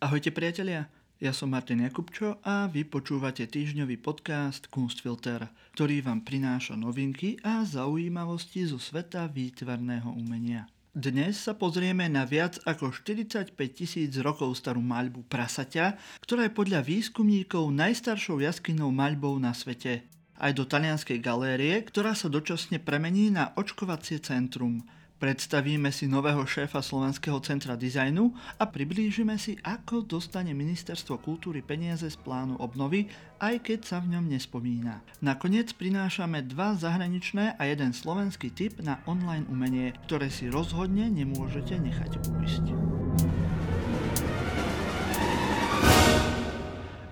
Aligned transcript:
Ahojte 0.00 0.32
priatelia, 0.32 0.88
ja 1.20 1.28
som 1.28 1.52
Martin 1.52 1.84
Jakubčo 1.84 2.40
a 2.40 2.64
vy 2.72 2.88
počúvate 2.88 3.44
týždňový 3.44 4.00
podcast 4.00 4.64
Kunstfilter, 4.72 5.44
ktorý 5.76 6.00
vám 6.00 6.24
prináša 6.24 6.72
novinky 6.72 7.36
a 7.44 7.68
zaujímavosti 7.68 8.64
zo 8.64 8.80
sveta 8.80 9.28
výtvarného 9.28 10.08
umenia. 10.08 10.64
Dnes 10.96 11.44
sa 11.44 11.52
pozrieme 11.52 12.08
na 12.08 12.24
viac 12.24 12.56
ako 12.64 12.96
45 12.96 13.52
tisíc 13.76 14.16
rokov 14.24 14.56
starú 14.56 14.80
maľbu 14.80 15.28
Prasaťa, 15.28 16.00
ktorá 16.24 16.48
je 16.48 16.56
podľa 16.56 16.80
výskumníkov 16.80 17.68
najstaršou 17.68 18.40
jaskynou 18.40 18.88
maľbou 18.88 19.36
na 19.36 19.52
svete. 19.52 20.08
Aj 20.40 20.52
do 20.56 20.64
talianskej 20.64 21.20
galérie, 21.20 21.76
ktorá 21.84 22.16
sa 22.16 22.32
dočasne 22.32 22.80
premení 22.80 23.28
na 23.28 23.52
očkovacie 23.52 24.16
centrum– 24.24 24.80
Predstavíme 25.20 25.92
si 25.92 26.08
nového 26.08 26.48
šéfa 26.48 26.80
Slovenského 26.80 27.36
centra 27.44 27.76
dizajnu 27.76 28.32
a 28.56 28.64
priblížime 28.64 29.36
si, 29.36 29.52
ako 29.60 30.08
dostane 30.08 30.56
Ministerstvo 30.56 31.20
kultúry 31.20 31.60
peniaze 31.60 32.08
z 32.08 32.16
plánu 32.24 32.56
obnovy, 32.56 33.04
aj 33.36 33.60
keď 33.60 33.78
sa 33.84 33.96
v 34.00 34.16
ňom 34.16 34.32
nespomína. 34.32 35.04
Nakoniec 35.20 35.76
prinášame 35.76 36.40
dva 36.48 36.72
zahraničné 36.72 37.60
a 37.60 37.62
jeden 37.68 37.92
slovenský 37.92 38.48
tip 38.48 38.80
na 38.80 39.04
online 39.04 39.44
umenie, 39.52 39.92
ktoré 40.08 40.32
si 40.32 40.48
rozhodne 40.48 41.12
nemôžete 41.12 41.76
nechať 41.76 42.16
ujsť. 42.40 42.64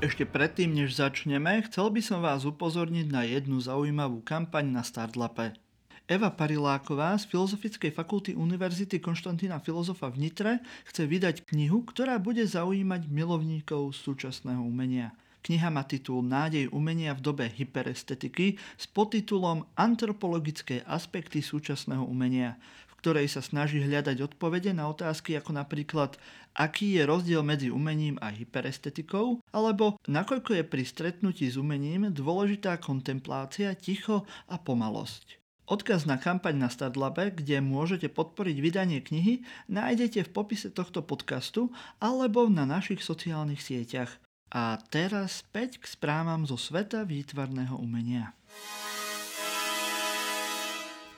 Ešte 0.01 0.25
predtým, 0.25 0.73
než 0.73 0.97
začneme, 0.97 1.61
chcel 1.69 1.93
by 1.93 2.01
som 2.01 2.25
vás 2.25 2.49
upozorniť 2.49 3.07
na 3.13 3.29
jednu 3.29 3.61
zaujímavú 3.61 4.25
kampaň 4.25 4.65
na 4.73 4.81
Startlape. 4.81 5.68
Eva 6.09 6.33
Pariláková 6.33 7.21
z 7.21 7.29
Filozofickej 7.29 7.93
fakulty 7.93 8.33
Univerzity 8.33 8.97
Konštantína 8.97 9.61
Filozofa 9.61 10.09
v 10.09 10.25
Nitre 10.25 10.65
chce 10.89 11.05
vydať 11.05 11.45
knihu, 11.53 11.85
ktorá 11.85 12.17
bude 12.17 12.41
zaujímať 12.49 13.13
milovníkov 13.13 13.93
súčasného 13.93 14.65
umenia. 14.65 15.13
Kniha 15.45 15.69
má 15.69 15.85
titul 15.85 16.25
Nádej 16.25 16.73
umenia 16.73 17.13
v 17.13 17.21
dobe 17.21 17.45
hyperestetiky 17.53 18.57
s 18.57 18.89
podtitulom 18.89 19.69
Antropologické 19.77 20.81
aspekty 20.89 21.45
súčasného 21.45 22.09
umenia, 22.09 22.57
v 22.89 23.05
ktorej 23.05 23.29
sa 23.29 23.45
snaží 23.45 23.77
hľadať 23.85 24.33
odpovede 24.33 24.73
na 24.73 24.89
otázky 24.89 25.37
ako 25.37 25.61
napríklad 25.61 26.17
aký 26.57 26.97
je 26.97 27.05
rozdiel 27.05 27.45
medzi 27.45 27.69
umením 27.69 28.17
a 28.25 28.33
hyperestetikou, 28.33 29.45
alebo 29.53 30.01
nakoľko 30.09 30.57
je 30.57 30.65
pri 30.65 30.89
stretnutí 30.89 31.53
s 31.53 31.61
umením 31.61 32.09
dôležitá 32.09 32.81
kontemplácia, 32.81 33.77
ticho 33.77 34.25
a 34.49 34.57
pomalosť. 34.57 35.48
Odkaz 35.69 36.09
na 36.09 36.17
kampaň 36.17 36.57
na 36.57 36.73
Startlabe, 36.73 37.29
kde 37.29 37.61
môžete 37.61 38.09
podporiť 38.09 38.57
vydanie 38.57 39.05
knihy, 39.05 39.45
nájdete 39.69 40.25
v 40.25 40.33
popise 40.33 40.73
tohto 40.73 41.05
podcastu 41.05 41.69
alebo 42.01 42.49
na 42.49 42.65
našich 42.65 43.05
sociálnych 43.05 43.61
sieťach. 43.61 44.09
A 44.49 44.81
teraz 44.89 45.45
späť 45.45 45.77
k 45.77 45.85
správam 45.85 46.49
zo 46.49 46.57
sveta 46.57 47.05
výtvarného 47.05 47.77
umenia. 47.77 48.33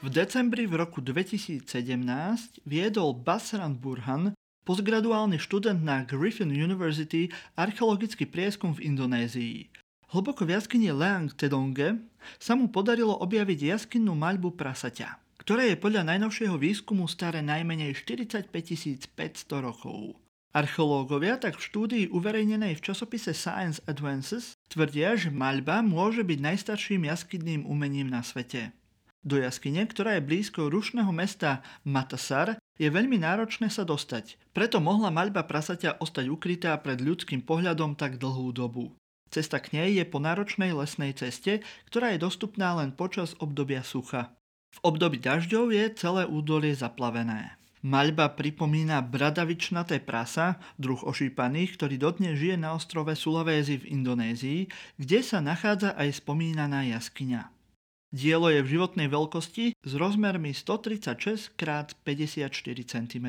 V 0.03 0.11
decembri 0.11 0.67
v 0.67 0.83
roku 0.83 0.99
2017 0.99 1.63
viedol 2.67 3.15
Basran 3.23 3.79
Burhan, 3.79 4.35
postgraduálny 4.67 5.39
študent 5.39 5.79
na 5.79 6.03
Griffin 6.03 6.51
University, 6.51 7.31
archeologický 7.55 8.27
prieskum 8.27 8.75
v 8.75 8.83
Indonézii. 8.83 9.71
Hlboko 10.11 10.43
v 10.43 10.59
jaskyni 10.59 10.91
Leang 10.91 11.31
Tedonge 11.31 12.10
sa 12.41 12.53
mu 12.57 12.69
podarilo 12.69 13.17
objaviť 13.19 13.75
jaskinnú 13.75 14.17
maľbu 14.17 14.53
prasaťa, 14.55 15.19
ktoré 15.41 15.73
je 15.73 15.81
podľa 15.81 16.07
najnovšieho 16.11 16.55
výskumu 16.57 17.09
staré 17.09 17.41
najmenej 17.41 17.97
45 17.97 18.51
500 18.51 19.65
rokov. 19.65 20.15
Archeológovia 20.51 21.39
tak 21.39 21.55
v 21.55 21.63
štúdii 21.63 22.05
uverejnenej 22.11 22.75
v 22.75 22.83
časopise 22.83 23.31
Science 23.31 23.79
Advances 23.87 24.59
tvrdia, 24.67 25.15
že 25.15 25.31
maľba 25.31 25.79
môže 25.79 26.27
byť 26.27 26.39
najstarším 26.43 27.07
jaskynným 27.07 27.63
umením 27.63 28.11
na 28.11 28.19
svete. 28.19 28.75
Do 29.23 29.39
jaskyne, 29.39 29.85
ktorá 29.87 30.17
je 30.17 30.27
blízko 30.27 30.67
rušného 30.67 31.13
mesta 31.15 31.63
Matasar, 31.87 32.59
je 32.75 32.89
veľmi 32.89 33.21
náročné 33.21 33.69
sa 33.69 33.85
dostať. 33.85 34.35
Preto 34.51 34.81
mohla 34.81 35.13
maľba 35.13 35.45
prasaťa 35.45 36.01
ostať 36.01 36.25
ukrytá 36.27 36.73
pred 36.81 36.97
ľudským 36.97 37.45
pohľadom 37.45 37.93
tak 37.95 38.17
dlhú 38.17 38.49
dobu. 38.51 38.91
Cesta 39.31 39.63
k 39.63 39.79
nej 39.79 39.95
je 39.95 40.03
po 40.03 40.19
náročnej 40.19 40.75
lesnej 40.75 41.15
ceste, 41.15 41.63
ktorá 41.87 42.11
je 42.11 42.19
dostupná 42.19 42.75
len 42.75 42.91
počas 42.91 43.31
obdobia 43.39 43.79
sucha. 43.79 44.35
V 44.75 44.79
období 44.83 45.23
dažďov 45.23 45.71
je 45.71 45.85
celé 45.95 46.23
údolie 46.27 46.75
zaplavené. 46.75 47.55
Maľba 47.81 48.37
pripomína 48.37 49.01
bradavičnaté 49.01 50.05
prasa, 50.05 50.61
druh 50.77 51.01
ošípaných, 51.01 51.79
ktorý 51.79 51.95
dodnes 51.97 52.37
žije 52.37 52.59
na 52.59 52.77
ostrove 52.77 53.09
Sulawesi 53.17 53.81
v 53.81 53.89
Indonézii, 53.97 54.61
kde 55.01 55.19
sa 55.25 55.41
nachádza 55.41 55.97
aj 55.97 56.21
spomínaná 56.21 56.85
jaskyňa. 56.93 57.49
Dielo 58.11 58.51
je 58.51 58.61
v 58.61 58.71
životnej 58.77 59.07
veľkosti 59.07 59.65
s 59.73 59.91
rozmermi 59.95 60.51
136 60.53 61.55
x 61.55 61.95
54 62.03 62.51
cm 62.83 63.27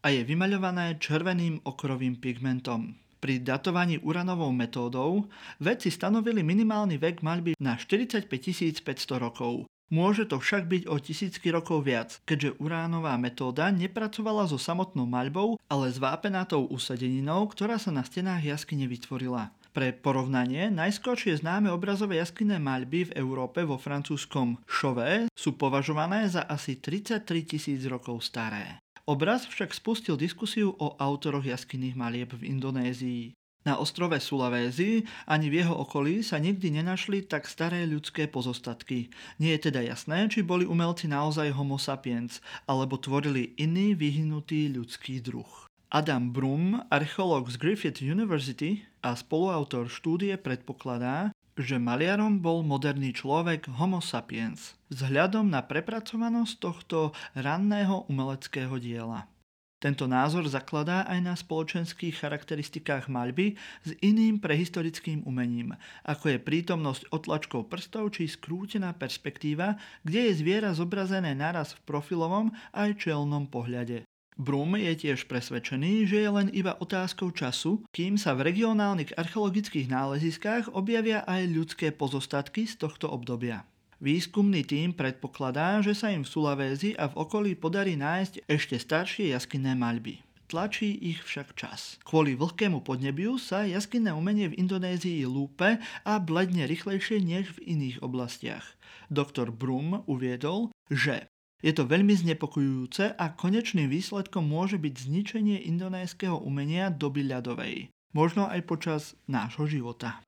a 0.00 0.06
je 0.08 0.20
vymaľované 0.24 0.96
červeným 0.98 1.60
okrovým 1.62 2.16
pigmentom. 2.16 2.96
Pri 3.18 3.42
datovaní 3.42 3.98
uranovou 3.98 4.54
metódou 4.54 5.26
vedci 5.58 5.90
stanovili 5.90 6.46
minimálny 6.46 7.02
vek 7.02 7.18
maľby 7.26 7.58
na 7.58 7.74
45 7.74 8.30
500 8.30 9.18
rokov. 9.18 9.66
Môže 9.88 10.28
to 10.28 10.36
však 10.36 10.68
byť 10.68 10.82
o 10.84 11.00
tisícky 11.00 11.48
rokov 11.48 11.88
viac, 11.88 12.20
keďže 12.28 12.60
uránová 12.60 13.16
metóda 13.16 13.72
nepracovala 13.72 14.44
so 14.44 14.60
samotnou 14.60 15.08
maľbou, 15.08 15.56
ale 15.64 15.88
s 15.88 15.96
vápenatou 15.96 16.68
usadeninou, 16.68 17.48
ktorá 17.48 17.80
sa 17.80 17.88
na 17.88 18.04
stenách 18.04 18.44
jaskyne 18.44 18.84
vytvorila. 18.84 19.48
Pre 19.72 19.94
porovnanie, 19.96 20.68
najskôršie 20.68 21.40
známe 21.40 21.72
obrazové 21.72 22.20
jaskyné 22.20 22.60
maľby 22.60 23.08
v 23.08 23.14
Európe 23.16 23.64
vo 23.64 23.80
francúzskom 23.80 24.60
Chauvet 24.68 25.32
sú 25.32 25.56
považované 25.56 26.28
za 26.28 26.44
asi 26.44 26.76
33 26.76 27.24
tisíc 27.48 27.80
rokov 27.88 28.20
staré. 28.20 28.82
Obraz 29.08 29.48
však 29.48 29.72
spustil 29.72 30.20
diskusiu 30.20 30.76
o 30.76 30.92
autoroch 31.00 31.48
jaskinných 31.48 31.96
malieb 31.96 32.28
v 32.36 32.52
Indonézii. 32.52 33.32
Na 33.64 33.80
ostrove 33.80 34.20
Sulawesi 34.20 35.08
ani 35.24 35.48
v 35.48 35.64
jeho 35.64 35.80
okolí 35.80 36.20
sa 36.20 36.36
nikdy 36.36 36.76
nenašli 36.76 37.24
tak 37.24 37.48
staré 37.48 37.88
ľudské 37.88 38.28
pozostatky. 38.28 39.08
Nie 39.40 39.56
je 39.56 39.72
teda 39.72 39.80
jasné, 39.80 40.28
či 40.28 40.44
boli 40.44 40.68
umelci 40.68 41.08
naozaj 41.08 41.56
homo 41.56 41.80
sapiens, 41.80 42.44
alebo 42.68 43.00
tvorili 43.00 43.56
iný 43.56 43.96
vyhnutý 43.96 44.76
ľudský 44.76 45.24
druh. 45.24 45.48
Adam 45.88 46.28
Brum, 46.28 46.76
archeológ 46.92 47.48
z 47.48 47.56
Griffith 47.56 48.04
University 48.04 48.84
a 49.00 49.16
spoluautor 49.16 49.88
štúdie 49.88 50.36
predpokladá, 50.36 51.32
že 51.58 51.82
maliarom 51.82 52.38
bol 52.38 52.62
moderný 52.62 53.10
človek 53.10 53.66
Homo 53.82 53.98
sapiens 53.98 54.78
vzhľadom 54.94 55.50
na 55.50 55.66
prepracovanosť 55.66 56.54
tohto 56.62 57.10
ranného 57.34 58.06
umeleckého 58.06 58.78
diela. 58.78 59.26
Tento 59.78 60.10
názor 60.10 60.42
zakladá 60.50 61.06
aj 61.06 61.18
na 61.22 61.34
spoločenských 61.38 62.18
charakteristikách 62.18 63.06
maľby 63.06 63.54
s 63.86 63.94
iným 64.02 64.42
prehistorickým 64.42 65.22
umením, 65.22 65.70
ako 66.02 66.34
je 66.34 66.38
prítomnosť 66.42 67.02
otlačkov 67.14 67.70
prstov 67.70 68.10
či 68.18 68.26
skrútená 68.26 68.90
perspektíva, 68.90 69.78
kde 70.02 70.30
je 70.30 70.42
zviera 70.42 70.74
zobrazené 70.74 71.30
naraz 71.38 71.78
v 71.78 71.94
profilovom 71.94 72.50
aj 72.74 73.06
čelnom 73.06 73.46
pohľade. 73.46 74.07
Brum 74.38 74.78
je 74.78 74.94
tiež 74.94 75.26
presvedčený, 75.26 76.06
že 76.06 76.22
je 76.22 76.30
len 76.30 76.46
iba 76.54 76.78
otázkou 76.78 77.34
času, 77.34 77.82
kým 77.90 78.14
sa 78.14 78.38
v 78.38 78.46
regionálnych 78.54 79.18
archeologických 79.18 79.90
náleziskách 79.90 80.70
objavia 80.78 81.26
aj 81.26 81.42
ľudské 81.50 81.90
pozostatky 81.90 82.70
z 82.70 82.78
tohto 82.78 83.10
obdobia. 83.10 83.66
Výskumný 83.98 84.62
tím 84.62 84.94
predpokladá, 84.94 85.82
že 85.82 85.90
sa 85.90 86.14
im 86.14 86.22
v 86.22 86.30
Sulavézi 86.30 86.94
a 86.94 87.10
v 87.10 87.18
okolí 87.18 87.58
podarí 87.58 87.98
nájsť 87.98 88.46
ešte 88.46 88.78
staršie 88.78 89.34
jaskinné 89.34 89.74
maľby. 89.74 90.22
Tlačí 90.46 90.94
ich 91.02 91.18
však 91.26 91.58
čas. 91.58 91.98
Kvôli 92.06 92.38
vlhkému 92.38 92.86
podnebiu 92.86 93.42
sa 93.42 93.66
jaskinné 93.66 94.14
umenie 94.14 94.54
v 94.54 94.64
Indonézii 94.64 95.26
lúpe 95.26 95.82
a 95.82 96.12
bledne 96.22 96.62
rýchlejšie 96.70 97.18
než 97.20 97.58
v 97.58 97.74
iných 97.74 98.06
oblastiach. 98.06 98.64
Doktor 99.10 99.50
Brum 99.50 100.06
uviedol, 100.06 100.70
že 100.88 101.26
je 101.58 101.72
to 101.74 101.90
veľmi 101.90 102.14
znepokojujúce 102.14 103.18
a 103.18 103.24
konečným 103.34 103.90
výsledkom 103.90 104.46
môže 104.46 104.78
byť 104.78 104.94
zničenie 105.10 105.66
indonéského 105.66 106.38
umenia 106.38 106.90
doby 106.90 107.26
ľadovej. 107.26 107.90
Možno 108.14 108.46
aj 108.46 108.60
počas 108.64 109.02
nášho 109.26 109.66
života. 109.66 110.22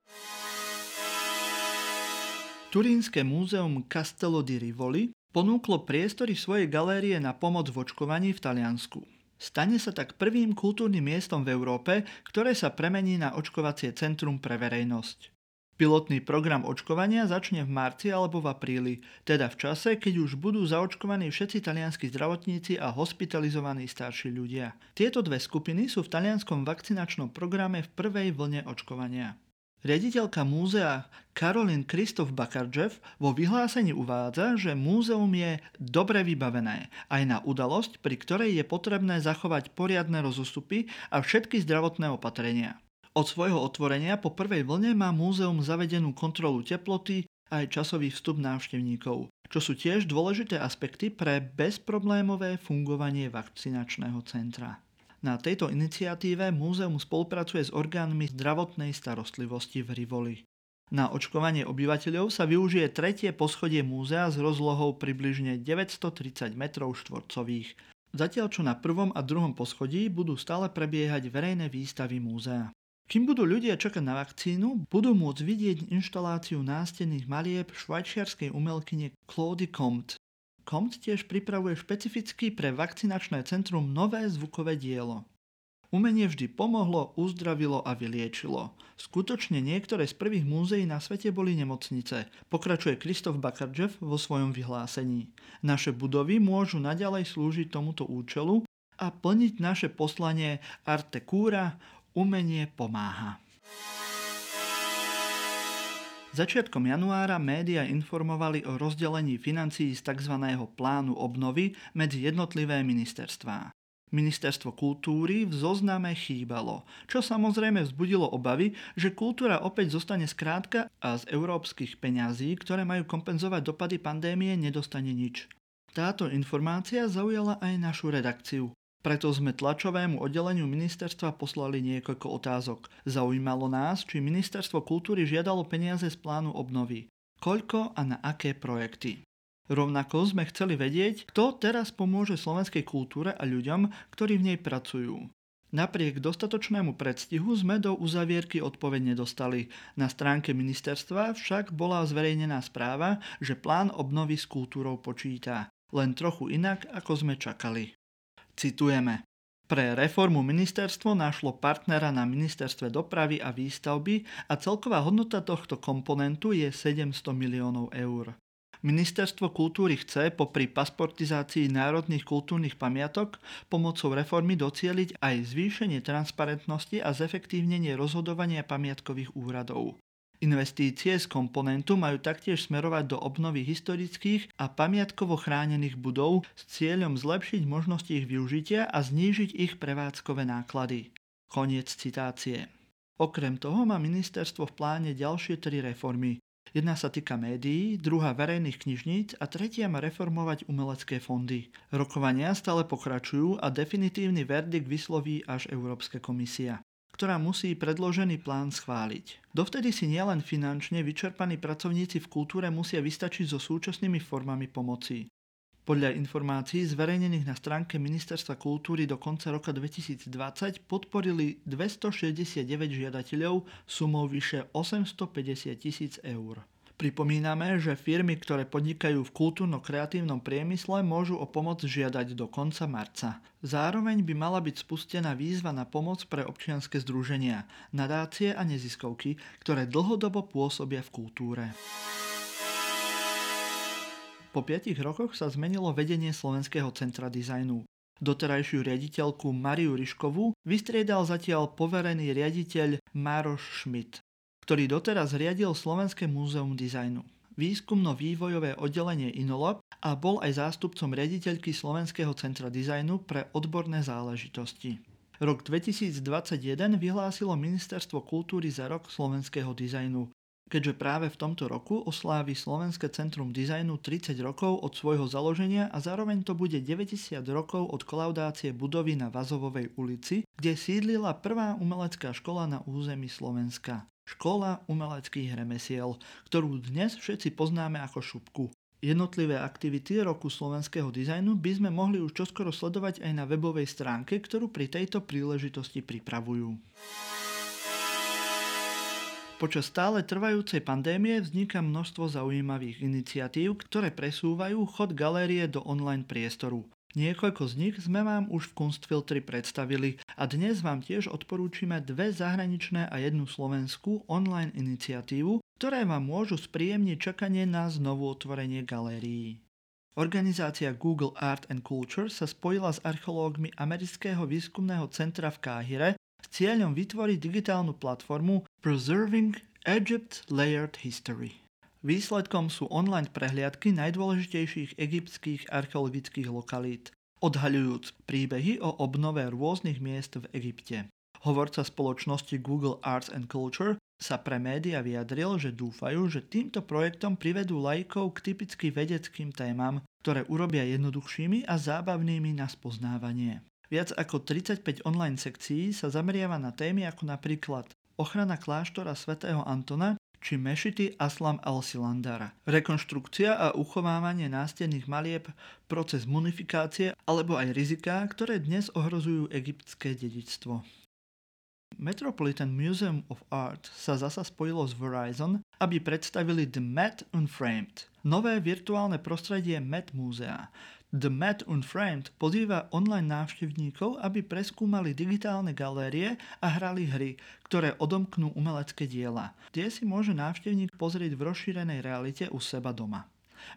Turínske 2.71 3.27
múzeum 3.27 3.83
Castello 3.91 4.47
di 4.47 4.59
Rivoli 4.59 5.11
ponúklo 5.35 5.87
priestory 5.87 6.39
svojej 6.39 6.71
galérie 6.71 7.19
na 7.19 7.35
pomoc 7.35 7.67
v 7.71 7.83
očkovaní 7.83 8.31
v 8.31 8.43
Taliansku. 8.43 9.03
Stane 9.41 9.81
sa 9.81 9.91
tak 9.91 10.21
prvým 10.21 10.53
kultúrnym 10.53 11.03
miestom 11.03 11.43
v 11.43 11.57
Európe, 11.57 12.05
ktoré 12.29 12.53
sa 12.53 12.77
premení 12.77 13.17
na 13.17 13.33
očkovacie 13.35 13.97
centrum 13.97 14.37
pre 14.37 14.61
verejnosť. 14.61 15.40
Pilotný 15.81 16.21
program 16.21 16.69
očkovania 16.69 17.25
začne 17.25 17.65
v 17.65 17.73
marci 17.73 18.13
alebo 18.13 18.37
v 18.45 18.53
apríli, 18.53 18.95
teda 19.25 19.49
v 19.49 19.57
čase, 19.65 19.97
keď 19.97 20.29
už 20.29 20.37
budú 20.37 20.61
zaočkovaní 20.61 21.33
všetci 21.33 21.65
talianskí 21.65 22.13
zdravotníci 22.13 22.77
a 22.77 22.93
hospitalizovaní 22.93 23.89
starší 23.89 24.29
ľudia. 24.29 24.77
Tieto 24.93 25.25
dve 25.25 25.41
skupiny 25.41 25.89
sú 25.89 26.05
v 26.05 26.13
talianskom 26.13 26.69
vakcinačnom 26.69 27.33
programe 27.33 27.81
v 27.81 27.89
prvej 27.97 28.29
vlne 28.37 28.69
očkovania. 28.69 29.41
Riaditeľka 29.81 30.45
múzea 30.45 31.09
Karolin 31.33 31.89
Kristof 31.89 32.37
Bakardžev 32.37 33.01
vo 33.17 33.33
vyhlásení 33.33 33.97
uvádza, 33.97 34.61
že 34.61 34.77
múzeum 34.77 35.33
je 35.33 35.65
dobre 35.81 36.21
vybavené 36.21 36.93
aj 37.09 37.23
na 37.25 37.41
udalosť, 37.41 38.05
pri 38.05 38.21
ktorej 38.21 38.53
je 38.53 38.69
potrebné 38.69 39.25
zachovať 39.25 39.73
poriadne 39.73 40.21
rozostupy 40.21 40.93
a 41.09 41.25
všetky 41.25 41.57
zdravotné 41.65 42.13
opatrenia. 42.13 42.77
Od 43.11 43.27
svojho 43.27 43.59
otvorenia 43.59 44.15
po 44.23 44.31
prvej 44.31 44.63
vlne 44.63 44.95
má 44.95 45.11
múzeum 45.11 45.59
zavedenú 45.59 46.15
kontrolu 46.15 46.63
teploty 46.63 47.27
a 47.51 47.67
aj 47.67 47.75
časový 47.75 48.15
vstup 48.15 48.39
návštevníkov, 48.39 49.27
čo 49.51 49.59
sú 49.59 49.75
tiež 49.75 50.07
dôležité 50.07 50.63
aspekty 50.63 51.11
pre 51.11 51.43
bezproblémové 51.43 52.55
fungovanie 52.63 53.27
vakcinačného 53.27 54.23
centra. 54.23 54.79
Na 55.27 55.37
tejto 55.43 55.69
iniciatíve 55.75 56.55
múzeum 56.55 56.97
spolupracuje 57.03 57.67
s 57.67 57.75
orgánmi 57.75 58.31
zdravotnej 58.31 58.95
starostlivosti 58.95 59.83
v 59.83 59.91
Rivoli. 59.91 60.37
Na 60.95 61.11
očkovanie 61.11 61.67
obyvateľov 61.67 62.31
sa 62.31 62.47
využije 62.47 62.95
tretie 62.95 63.35
poschodie 63.35 63.83
múzea 63.83 64.31
s 64.31 64.39
rozlohou 64.39 64.95
približne 64.99 65.59
930 65.59 66.55
m 66.55 66.65
štvorcových. 66.71 67.69
Zatiaľ 68.11 68.47
čo 68.51 68.63
na 68.63 68.79
prvom 68.79 69.11
a 69.15 69.23
druhom 69.23 69.55
poschodí 69.55 70.07
budú 70.11 70.35
stále 70.35 70.71
prebiehať 70.71 71.31
verejné 71.31 71.71
výstavy 71.71 72.19
múzea. 72.23 72.71
Kým 73.11 73.27
budú 73.27 73.43
ľudia 73.43 73.75
čakať 73.75 74.07
na 74.07 74.15
vakcínu, 74.23 74.87
budú 74.87 75.19
môcť 75.19 75.43
vidieť 75.43 75.79
inštaláciu 75.91 76.63
nástenných 76.63 77.27
malieb 77.27 77.67
švajčiarskej 77.75 78.55
umelkyne 78.55 79.11
Claude 79.27 79.67
Comte. 79.67 80.15
Comte 80.63 81.03
tiež 81.03 81.27
pripravuje 81.27 81.75
špecificky 81.75 82.55
pre 82.55 82.71
vakcinačné 82.71 83.43
centrum 83.51 83.91
nové 83.91 84.23
zvukové 84.31 84.79
dielo. 84.79 85.27
Umenie 85.91 86.31
vždy 86.31 86.55
pomohlo, 86.55 87.11
uzdravilo 87.19 87.83
a 87.83 87.99
vyliečilo. 87.99 88.79
Skutočne 88.95 89.59
niektoré 89.59 90.07
z 90.07 90.15
prvých 90.15 90.47
múzeí 90.47 90.87
na 90.87 91.03
svete 91.03 91.35
boli 91.35 91.59
nemocnice, 91.59 92.31
pokračuje 92.47 92.95
Kristof 92.95 93.43
Bakardžev 93.43 93.99
vo 93.99 94.15
svojom 94.15 94.55
vyhlásení. 94.55 95.35
Naše 95.67 95.91
budovy 95.91 96.39
môžu 96.39 96.79
naďalej 96.79 97.27
slúžiť 97.27 97.75
tomuto 97.75 98.07
účelu 98.07 98.63
a 99.03 99.11
plniť 99.11 99.59
naše 99.59 99.89
poslanie 99.91 100.63
Arte 100.87 101.27
Cura, 101.27 101.75
Umenie 102.21 102.69
pomáha. 102.77 103.41
Začiatkom 106.37 106.85
januára 106.85 107.41
média 107.41 107.89
informovali 107.89 108.61
o 108.69 108.77
rozdelení 108.77 109.41
financií 109.41 109.97
z 109.97 110.05
tzv. 110.05 110.37
plánu 110.77 111.17
obnovy 111.17 111.73
medzi 111.97 112.29
jednotlivé 112.29 112.85
ministerstvá. 112.85 113.73
Ministerstvo 114.13 114.77
kultúry 114.77 115.49
v 115.49 115.55
zozname 115.65 116.13
chýbalo, 116.13 116.85
čo 117.09 117.25
samozrejme 117.25 117.89
vzbudilo 117.89 118.29
obavy, 118.29 118.77
že 119.01 119.17
kultúra 119.17 119.65
opäť 119.65 119.97
zostane 119.97 120.29
skrátka 120.29 120.93
a 121.01 121.17
z 121.17 121.25
európskych 121.33 122.05
peňazí, 122.05 122.53
ktoré 122.61 122.85
majú 122.85 123.09
kompenzovať 123.09 123.65
dopady 123.65 123.97
pandémie, 123.97 124.53
nedostane 124.61 125.17
nič. 125.17 125.49
Táto 125.97 126.29
informácia 126.29 127.09
zaujala 127.09 127.57
aj 127.65 127.81
našu 127.81 128.13
redakciu. 128.13 128.77
Preto 129.01 129.33
sme 129.33 129.57
tlačovému 129.57 130.21
oddeleniu 130.21 130.69
ministerstva 130.69 131.33
poslali 131.41 131.81
niekoľko 131.81 132.27
otázok. 132.37 132.81
Zaujímalo 133.09 133.65
nás, 133.73 134.05
či 134.05 134.21
ministerstvo 134.21 134.85
kultúry 134.85 135.25
žiadalo 135.25 135.65
peniaze 135.65 136.05
z 136.05 136.17
plánu 136.21 136.53
obnovy. 136.53 137.09
Koľko 137.41 137.97
a 137.97 138.01
na 138.05 138.21
aké 138.21 138.53
projekty. 138.53 139.25
Rovnako 139.73 140.29
sme 140.29 140.45
chceli 140.53 140.77
vedieť, 140.77 141.31
kto 141.33 141.57
teraz 141.57 141.89
pomôže 141.95 142.37
slovenskej 142.37 142.85
kultúre 142.85 143.33
a 143.33 143.49
ľuďom, 143.49 143.89
ktorí 144.13 144.37
v 144.37 144.53
nej 144.53 144.59
pracujú. 144.61 145.33
Napriek 145.71 146.19
dostatočnému 146.19 146.99
predstihu 146.99 147.55
sme 147.55 147.79
do 147.79 147.95
uzavierky 147.95 148.59
odpoveď 148.59 149.15
nedostali. 149.15 149.71
Na 149.95 150.11
stránke 150.11 150.51
ministerstva 150.51 151.39
však 151.39 151.71
bola 151.71 152.03
zverejnená 152.03 152.59
správa, 152.59 153.23
že 153.39 153.55
plán 153.55 153.95
obnovy 153.95 154.35
s 154.35 154.51
kultúrou 154.51 154.99
počíta. 154.99 155.71
Len 155.95 156.19
trochu 156.19 156.51
inak, 156.51 156.91
ako 156.91 157.23
sme 157.23 157.39
čakali. 157.39 157.95
Citujeme. 158.61 159.25
Pre 159.65 159.97
reformu 159.97 160.45
ministerstvo 160.45 161.17
našlo 161.17 161.57
partnera 161.57 162.13
na 162.13 162.29
ministerstve 162.29 162.93
dopravy 162.93 163.41
a 163.41 163.57
výstavby 163.57 164.29
a 164.53 164.61
celková 164.61 165.01
hodnota 165.01 165.41
tohto 165.41 165.81
komponentu 165.81 166.53
je 166.53 166.69
700 166.69 167.09
miliónov 167.33 167.89
eur. 167.97 168.37
Ministerstvo 168.85 169.57
kultúry 169.57 169.97
chce 169.97 170.29
popri 170.29 170.69
pasportizácii 170.69 171.73
národných 171.73 172.21
kultúrnych 172.21 172.77
pamiatok 172.77 173.41
pomocou 173.73 174.13
reformy 174.13 174.61
docieliť 174.61 175.17
aj 175.25 175.37
zvýšenie 175.57 176.05
transparentnosti 176.05 177.01
a 177.01 177.17
zefektívnenie 177.17 177.97
rozhodovania 177.97 178.61
pamiatkových 178.61 179.33
úradov. 179.41 179.97
Investície 180.41 181.21
z 181.21 181.29
komponentu 181.29 182.01
majú 182.01 182.17
taktiež 182.17 182.65
smerovať 182.65 183.13
do 183.13 183.21
obnovy 183.21 183.61
historických 183.61 184.49
a 184.57 184.73
pamiatkovo 184.73 185.37
chránených 185.37 186.01
budov 186.01 186.49
s 186.57 186.65
cieľom 186.65 187.21
zlepšiť 187.21 187.69
možnosti 187.69 188.09
ich 188.09 188.25
využitia 188.25 188.89
a 188.89 189.05
znížiť 189.05 189.53
ich 189.53 189.77
prevádzkové 189.77 190.49
náklady. 190.49 191.13
Koniec 191.53 191.93
citácie. 191.93 192.73
Okrem 193.21 193.61
toho 193.61 193.85
má 193.85 194.01
ministerstvo 194.01 194.65
v 194.73 194.77
pláne 194.81 195.11
ďalšie 195.13 195.61
tri 195.61 195.85
reformy. 195.85 196.41
Jedna 196.73 196.97
sa 196.97 197.13
týka 197.13 197.37
médií, 197.37 198.01
druhá 198.01 198.33
verejných 198.33 198.81
knižníc 198.81 199.37
a 199.37 199.45
tretia 199.45 199.93
má 199.93 200.01
reformovať 200.01 200.65
umelecké 200.73 201.21
fondy. 201.21 201.69
Rokovania 201.93 202.57
stále 202.57 202.89
pokračujú 202.89 203.61
a 203.61 203.69
definitívny 203.69 204.49
verdikt 204.49 204.89
vysloví 204.89 205.45
až 205.45 205.69
Európska 205.69 206.17
komisia 206.17 206.81
ktorá 207.15 207.37
musí 207.37 207.75
predložený 207.75 208.41
plán 208.41 208.71
schváliť. 208.71 209.53
Dovtedy 209.53 209.91
si 209.91 210.07
nielen 210.07 210.41
finančne 210.41 211.03
vyčerpaní 211.03 211.59
pracovníci 211.59 212.23
v 212.23 212.31
kultúre 212.31 212.71
musia 212.71 213.03
vystačiť 213.03 213.51
so 213.51 213.59
súčasnými 213.59 214.23
formami 214.23 214.71
pomoci. 214.71 215.27
Podľa 215.81 216.15
informácií 216.15 216.87
zverejnených 216.87 217.49
na 217.51 217.57
stránke 217.59 217.99
Ministerstva 217.99 218.55
kultúry 218.61 219.11
do 219.11 219.19
konca 219.19 219.51
roka 219.51 219.75
2020 219.75 220.87
podporili 220.87 221.59
269 221.67 222.63
žiadateľov 222.95 223.67
sumou 223.91 224.31
vyše 224.31 224.71
850 224.71 225.75
tisíc 225.81 226.23
eur. 226.23 226.63
Pripomíname, 227.01 227.81
že 227.81 227.97
firmy, 227.97 228.37
ktoré 228.37 228.69
podnikajú 228.69 229.25
v 229.25 229.33
kultúrno-kreatívnom 229.33 230.45
priemysle, 230.45 231.01
môžu 231.01 231.41
o 231.41 231.49
pomoc 231.49 231.81
žiadať 231.81 232.37
do 232.37 232.45
konca 232.45 232.85
marca. 232.85 233.41
Zároveň 233.65 234.21
by 234.21 234.37
mala 234.37 234.61
byť 234.61 234.85
spustená 234.85 235.33
výzva 235.33 235.73
na 235.73 235.89
pomoc 235.89 236.21
pre 236.29 236.45
občianske 236.45 237.01
združenia, 237.01 237.65
nadácie 237.97 238.53
a 238.53 238.61
neziskovky, 238.69 239.41
ktoré 239.65 239.89
dlhodobo 239.89 240.45
pôsobia 240.45 241.01
v 241.01 241.09
kultúre. 241.09 241.65
Po 244.53 244.61
5 244.61 244.93
rokoch 245.01 245.33
sa 245.33 245.49
zmenilo 245.49 245.97
vedenie 245.97 246.37
Slovenského 246.37 246.93
centra 246.93 247.33
dizajnu. 247.33 247.81
Doterajšiu 248.21 248.85
riaditeľku 248.85 249.49
Mariu 249.57 249.97
Ryškovú 249.97 250.53
vystriedal 250.69 251.25
zatiaľ 251.25 251.73
poverený 251.73 252.37
riaditeľ 252.37 253.01
Mároš 253.17 253.89
Schmidt 253.89 254.21
ktorý 254.71 254.87
doteraz 254.87 255.35
riadil 255.35 255.75
Slovenské 255.75 256.31
múzeum 256.31 256.79
dizajnu 256.79 257.27
výskumno-vývojové 257.59 258.79
oddelenie 258.79 259.35
Inolob 259.35 259.83
a 259.99 260.15
bol 260.15 260.39
aj 260.47 260.63
zástupcom 260.63 261.11
riaditeľky 261.11 261.75
Slovenského 261.75 262.31
centra 262.39 262.71
dizajnu 262.71 263.19
pre 263.27 263.51
odborné 263.51 263.99
záležitosti. 264.07 265.03
Rok 265.43 265.67
2021 265.67 267.03
vyhlásilo 267.03 267.59
Ministerstvo 267.59 268.23
kultúry 268.23 268.71
za 268.71 268.87
rok 268.87 269.11
slovenského 269.11 269.75
dizajnu, 269.75 270.31
keďže 270.71 270.95
práve 270.95 271.27
v 271.35 271.41
tomto 271.43 271.67
roku 271.67 272.07
oslávi 272.07 272.55
Slovenské 272.55 273.11
centrum 273.11 273.51
dizajnu 273.51 273.99
30 273.99 274.39
rokov 274.39 274.87
od 274.87 274.95
svojho 274.95 275.27
založenia 275.27 275.91
a 275.91 275.99
zároveň 275.99 276.47
to 276.47 276.55
bude 276.55 276.79
90 276.79 277.43
rokov 277.51 277.91
od 277.91 278.07
kolaudácie 278.07 278.71
budovy 278.71 279.19
na 279.19 279.35
Vazovovej 279.35 279.91
ulici, 279.99 280.47
kde 280.55 280.79
sídlila 280.79 281.35
prvá 281.43 281.75
umelecká 281.75 282.31
škola 282.31 282.71
na 282.71 282.79
území 282.87 283.27
Slovenska. 283.27 284.07
Škola 284.31 284.79
umeleckých 284.87 285.59
remesiel, 285.59 286.15
ktorú 286.47 286.79
dnes 286.79 287.19
všetci 287.19 287.51
poznáme 287.59 287.99
ako 287.99 288.23
šupku. 288.23 288.65
Jednotlivé 289.03 289.59
aktivity 289.59 290.23
roku 290.23 290.47
slovenského 290.47 291.11
dizajnu 291.11 291.59
by 291.59 291.73
sme 291.75 291.91
mohli 291.91 292.23
už 292.23 292.39
čoskoro 292.39 292.71
sledovať 292.71 293.27
aj 293.27 293.33
na 293.35 293.43
webovej 293.43 293.91
stránke, 293.91 294.39
ktorú 294.39 294.71
pri 294.71 294.87
tejto 294.87 295.27
príležitosti 295.27 295.99
pripravujú. 295.99 296.79
Počas 299.59 299.91
stále 299.91 300.23
trvajúcej 300.23 300.79
pandémie 300.81 301.43
vzniká 301.43 301.83
množstvo 301.83 302.31
zaujímavých 302.31 303.03
iniciatív, 303.03 303.83
ktoré 303.83 304.15
presúvajú 304.15 304.79
chod 304.95 305.13
galérie 305.13 305.67
do 305.67 305.83
online 305.83 306.23
priestoru. 306.23 306.87
Niekoľko 307.19 307.67
z 307.67 307.75
nich 307.75 307.97
sme 307.99 308.23
vám 308.23 308.47
už 308.55 308.71
v 308.71 308.87
Kunstfiltri 308.87 309.43
predstavili 309.43 310.23
a 310.39 310.47
dnes 310.47 310.79
vám 310.79 311.03
tiež 311.03 311.27
odporúčime 311.27 311.99
dve 311.99 312.31
zahraničné 312.31 313.11
a 313.11 313.17
jednu 313.19 313.51
slovenskú 313.51 314.23
online 314.31 314.71
iniciatívu, 314.79 315.59
ktoré 315.83 316.07
vám 316.07 316.31
môžu 316.31 316.55
spríjemniť 316.55 317.19
čakanie 317.19 317.67
na 317.67 317.91
znovu 317.91 318.31
otvorenie 318.31 318.87
galérií. 318.87 319.59
Organizácia 320.15 320.95
Google 320.95 321.35
Art 321.35 321.67
and 321.67 321.83
Culture 321.83 322.31
sa 322.31 322.47
spojila 322.47 322.95
s 322.95 323.03
archeológmi 323.03 323.75
Amerického 323.75 324.47
výskumného 324.47 325.11
centra 325.11 325.51
v 325.51 325.59
Káhire 325.67 326.11
s 326.15 326.47
cieľom 326.55 326.95
vytvoriť 326.95 327.39
digitálnu 327.43 327.99
platformu 327.99 328.63
Preserving 328.87 329.59
Egypt 329.83 330.47
Layered 330.47 330.95
History. 331.03 331.59
Výsledkom 332.01 332.73
sú 332.73 332.89
online 332.89 333.29
prehliadky 333.29 333.93
najdôležitejších 333.93 334.97
egyptských 334.97 335.69
archeologických 335.69 336.49
lokalít, 336.49 337.13
odhaľujúc 337.45 338.25
príbehy 338.25 338.81
o 338.81 338.89
obnove 339.05 339.45
rôznych 339.53 340.01
miest 340.01 340.41
v 340.41 340.49
Egypte. 340.57 341.13
Hovorca 341.45 341.85
spoločnosti 341.85 342.57
Google 342.65 342.97
Arts 343.05 343.29
and 343.29 343.53
Culture 343.53 344.01
sa 344.17 344.41
pre 344.41 344.57
média 344.57 345.05
vyjadril, 345.05 345.61
že 345.61 345.77
dúfajú, 345.77 346.29
že 346.33 346.45
týmto 346.45 346.81
projektom 346.81 347.37
privedú 347.37 347.81
lajkov 347.81 348.33
k 348.37 348.53
typicky 348.53 348.89
vedeckým 348.89 349.53
témam, 349.53 350.01
ktoré 350.25 350.49
urobia 350.49 350.85
jednoduchšími 350.89 351.69
a 351.69 351.77
zábavnými 351.77 352.57
na 352.57 352.69
spoznávanie. 352.69 353.61
Viac 353.93 354.17
ako 354.17 354.45
35 354.45 355.05
online 355.05 355.37
sekcií 355.37 355.93
sa 355.93 356.09
zameriava 356.09 356.57
na 356.57 356.73
témy 356.73 357.05
ako 357.05 357.29
napríklad 357.29 357.89
ochrana 358.21 358.57
kláštora 358.57 359.17
svätého 359.17 359.65
Antona 359.65 360.17
či 360.41 360.57
mešity 360.57 361.21
Aslam 361.21 361.61
al-Silandara, 361.61 362.57
rekonštrukcia 362.65 363.55
a 363.55 363.67
uchovávanie 363.77 364.49
nástenných 364.49 365.07
malieb, 365.07 365.47
proces 365.87 366.25
munifikácie 366.25 367.13
alebo 367.29 367.61
aj 367.61 367.77
riziká, 367.77 368.25
ktoré 368.27 368.59
dnes 368.59 368.89
ohrozujú 368.97 369.53
egyptské 369.53 370.17
dedičstvo. 370.17 370.81
Metropolitan 372.01 372.73
Museum 372.73 373.21
of 373.29 373.45
Art 373.53 373.93
sa 373.93 374.17
zasa 374.17 374.41
spojilo 374.41 374.89
s 374.89 374.97
Verizon, 374.97 375.61
aby 375.85 376.01
predstavili 376.01 376.65
The 376.65 376.81
Met 376.81 377.29
Unframed, 377.37 378.09
nové 378.25 378.57
virtuálne 378.63 379.21
prostredie 379.21 379.77
Met 379.85 380.17
Múzea. 380.17 380.73
The 381.11 381.27
Met 381.27 381.67
Unframed 381.67 382.31
pozýva 382.39 382.87
online 382.95 383.27
návštevníkov, 383.27 384.23
aby 384.23 384.47
preskúmali 384.47 385.11
digitálne 385.11 385.75
galérie 385.75 386.39
a 386.63 386.71
hrali 386.71 387.11
hry, 387.11 387.35
ktoré 387.67 387.99
odomknú 387.99 388.55
umelecké 388.55 389.11
diela. 389.11 389.51
Tie 389.75 389.91
si 389.91 390.07
môže 390.07 390.31
návštevník 390.31 390.95
pozrieť 390.95 391.35
v 391.35 391.51
rozšírenej 391.51 392.07
realite 392.07 392.47
u 392.55 392.63
seba 392.63 392.95
doma. 392.95 393.27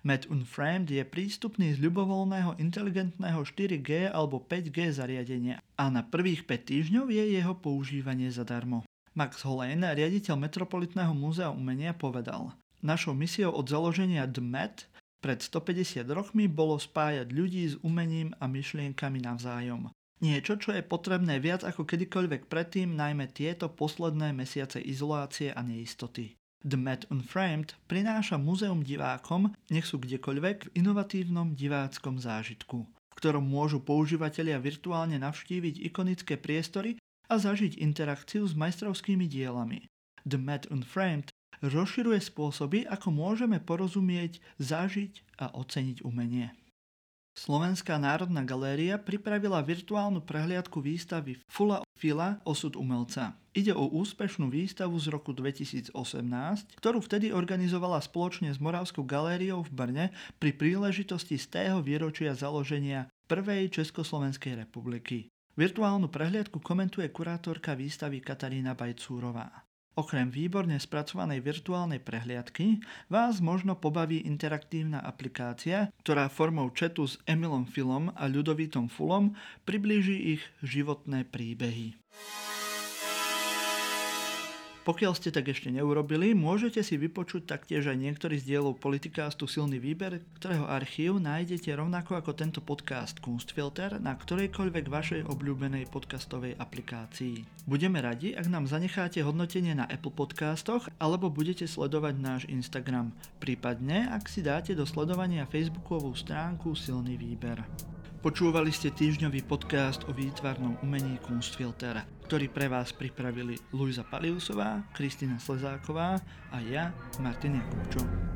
Met 0.05 0.29
Unframed 0.29 0.93
je 0.93 1.01
prístupný 1.01 1.73
z 1.73 1.81
ľubovoľného 1.81 2.61
inteligentného 2.61 3.41
4G 3.41 4.13
alebo 4.13 4.37
5G 4.37 4.93
zariadenia 4.93 5.57
a 5.73 5.89
na 5.89 6.05
prvých 6.05 6.45
5 6.45 6.69
týždňov 6.69 7.05
je 7.09 7.33
jeho 7.33 7.57
používanie 7.57 8.29
zadarmo. 8.29 8.85
Max 9.17 9.41
Hollane, 9.41 9.81
riaditeľ 9.97 10.37
Metropolitného 10.37 11.17
múzea 11.17 11.49
umenia, 11.49 11.97
povedal 11.97 12.53
Našou 12.85 13.17
misiou 13.17 13.57
od 13.57 13.65
založenia 13.65 14.29
The 14.29 14.43
Met 14.45 14.85
pred 15.23 15.39
150 15.39 16.03
rokmi 16.11 16.51
bolo 16.51 16.75
spájať 16.75 17.31
ľudí 17.31 17.63
s 17.71 17.79
umením 17.79 18.35
a 18.43 18.51
myšlienkami 18.51 19.23
navzájom. 19.23 19.87
Niečo, 20.19 20.59
čo 20.59 20.75
je 20.75 20.83
potrebné 20.83 21.39
viac 21.39 21.63
ako 21.63 21.87
kedykoľvek 21.87 22.51
predtým, 22.51 22.95
najmä 22.95 23.31
tieto 23.31 23.71
posledné 23.71 24.35
mesiace 24.35 24.83
izolácie 24.83 25.55
a 25.55 25.63
neistoty. 25.63 26.35
The 26.63 26.79
Met 26.79 27.03
Unframed 27.11 27.75
prináša 27.91 28.39
muzeum 28.39 28.87
divákom, 28.87 29.51
nech 29.67 29.83
sú 29.83 29.99
kdekoľvek, 29.99 30.57
v 30.63 30.73
inovatívnom 30.79 31.59
diváckom 31.59 32.23
zážitku, 32.23 32.87
v 32.87 33.15
ktorom 33.19 33.43
môžu 33.43 33.83
používateľia 33.83 34.63
virtuálne 34.63 35.19
navštíviť 35.19 35.83
ikonické 35.91 36.39
priestory 36.39 36.95
a 37.27 37.35
zažiť 37.35 37.83
interakciu 37.83 38.47
s 38.47 38.55
majstrovskými 38.55 39.27
dielami. 39.27 39.91
The 40.23 40.39
Met 40.39 40.71
Unframed 40.71 41.32
rozširuje 41.63 42.19
spôsoby, 42.19 42.83
ako 42.85 43.09
môžeme 43.09 43.57
porozumieť, 43.63 44.43
zažiť 44.59 45.39
a 45.39 45.55
oceniť 45.55 46.03
umenie. 46.03 46.51
Slovenská 47.33 47.97
národná 47.97 48.45
galéria 48.45 49.01
pripravila 49.01 49.57
virtuálnu 49.65 50.21
prehliadku 50.21 50.77
výstavy 50.77 51.41
Fula 51.49 51.81
Fila 51.97 52.37
Osud 52.45 52.77
umelca. 52.77 53.33
Ide 53.57 53.73
o 53.73 53.89
úspešnú 53.89 54.53
výstavu 54.53 54.93
z 55.01 55.09
roku 55.09 55.33
2018, 55.33 55.97
ktorú 56.77 56.99
vtedy 57.01 57.33
organizovala 57.33 57.97
spoločne 58.05 58.53
s 58.53 58.61
Moravskou 58.61 59.01
galériou 59.01 59.65
v 59.65 59.71
Brne 59.73 60.05
pri 60.37 60.53
príležitosti 60.53 61.41
z 61.41 61.45
tého 61.49 61.81
výročia 61.81 62.37
založenia 62.37 63.09
Prvej 63.25 63.81
Československej 63.81 64.67
republiky. 64.67 65.25
Virtuálnu 65.57 66.13
prehliadku 66.13 66.61
komentuje 66.61 67.09
kurátorka 67.09 67.73
výstavy 67.73 68.21
Katarína 68.21 68.77
Bajcúrová. 68.77 69.72
Okrem 69.93 70.33
výborne 70.33 70.81
spracovanej 70.81 71.45
virtuálnej 71.45 72.01
prehliadky 72.01 72.81
vás 73.13 73.37
možno 73.37 73.77
pobaví 73.77 74.25
interaktívna 74.25 74.97
aplikácia, 74.97 75.93
ktorá 76.01 76.33
formou 76.33 76.73
chatu 76.73 77.05
s 77.05 77.21
Emilom 77.29 77.69
Filom 77.69 78.09
a 78.17 78.25
Ľudovítom 78.25 78.89
Fulom 78.89 79.37
priblíži 79.69 80.33
ich 80.33 80.41
životné 80.65 81.29
príbehy. 81.29 81.93
Pokiaľ 84.83 85.15
ste 85.15 85.31
tak 85.31 85.47
ešte 85.47 85.71
neurobili, 85.71 86.35
môžete 86.35 86.83
si 86.83 86.99
vypočuť 86.99 87.47
taktiež 87.47 87.87
aj 87.87 87.95
niektorý 88.03 88.35
z 88.35 88.51
dielov 88.51 88.83
politikástu 88.83 89.47
Silný 89.47 89.79
výber, 89.79 90.19
ktorého 90.35 90.67
archív 90.67 91.23
nájdete 91.23 91.71
rovnako 91.71 92.19
ako 92.19 92.35
tento 92.35 92.59
podcast 92.59 93.23
Kunstfilter 93.23 93.95
na 94.03 94.11
ktorejkoľvek 94.11 94.85
vašej 94.91 95.21
obľúbenej 95.31 95.87
podcastovej 95.87 96.59
aplikácii. 96.59 97.63
Budeme 97.63 98.03
radi, 98.03 98.35
ak 98.35 98.51
nám 98.51 98.67
zanecháte 98.67 99.23
hodnotenie 99.23 99.71
na 99.71 99.87
Apple 99.87 100.11
podcastoch 100.11 100.91
alebo 100.99 101.31
budete 101.31 101.63
sledovať 101.63 102.15
náš 102.19 102.41
Instagram, 102.51 103.15
prípadne 103.39 104.11
ak 104.11 104.27
si 104.27 104.43
dáte 104.43 104.75
do 104.75 104.83
sledovania 104.83 105.47
facebookovú 105.47 106.11
stránku 106.11 106.75
Silný 106.75 107.15
výber. 107.15 107.63
Počúvali 108.23 108.71
ste 108.71 108.87
týždňový 108.87 109.43
podcast 109.51 110.07
o 110.07 110.15
výtvarnom 110.15 110.79
umení 110.79 111.19
Kunstfilter, 111.27 112.07
ktorý 112.23 112.47
pre 112.47 112.71
vás 112.71 112.95
pripravili 112.95 113.59
Luisa 113.75 114.07
Paliusová, 114.07 114.79
Kristina 114.95 115.35
Slezáková 115.43 116.23
a 116.47 116.57
ja, 116.63 116.95
Martin 117.19 117.59
Jakubčov. 117.59 118.32